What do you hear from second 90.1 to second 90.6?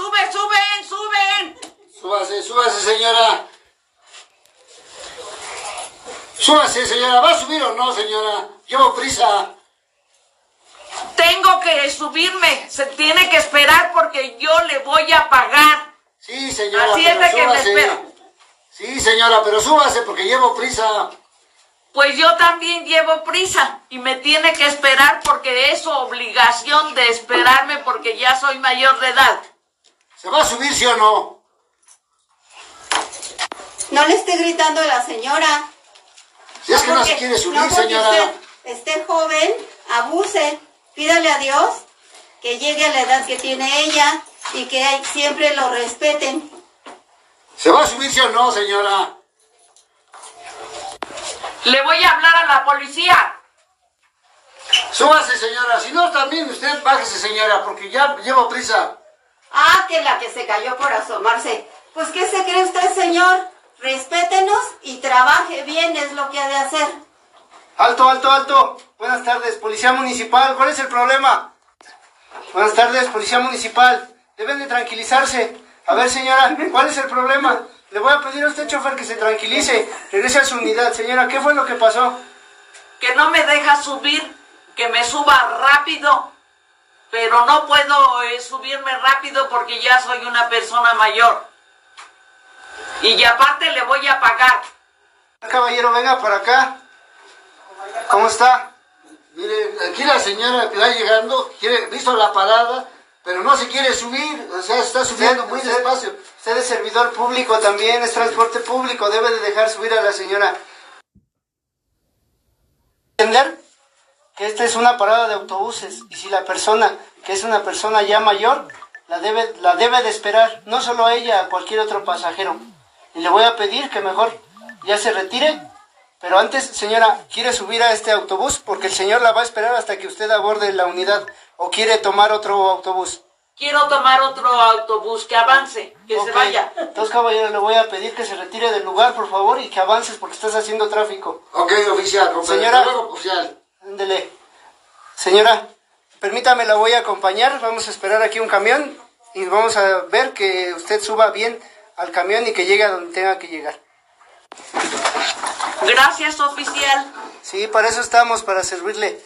una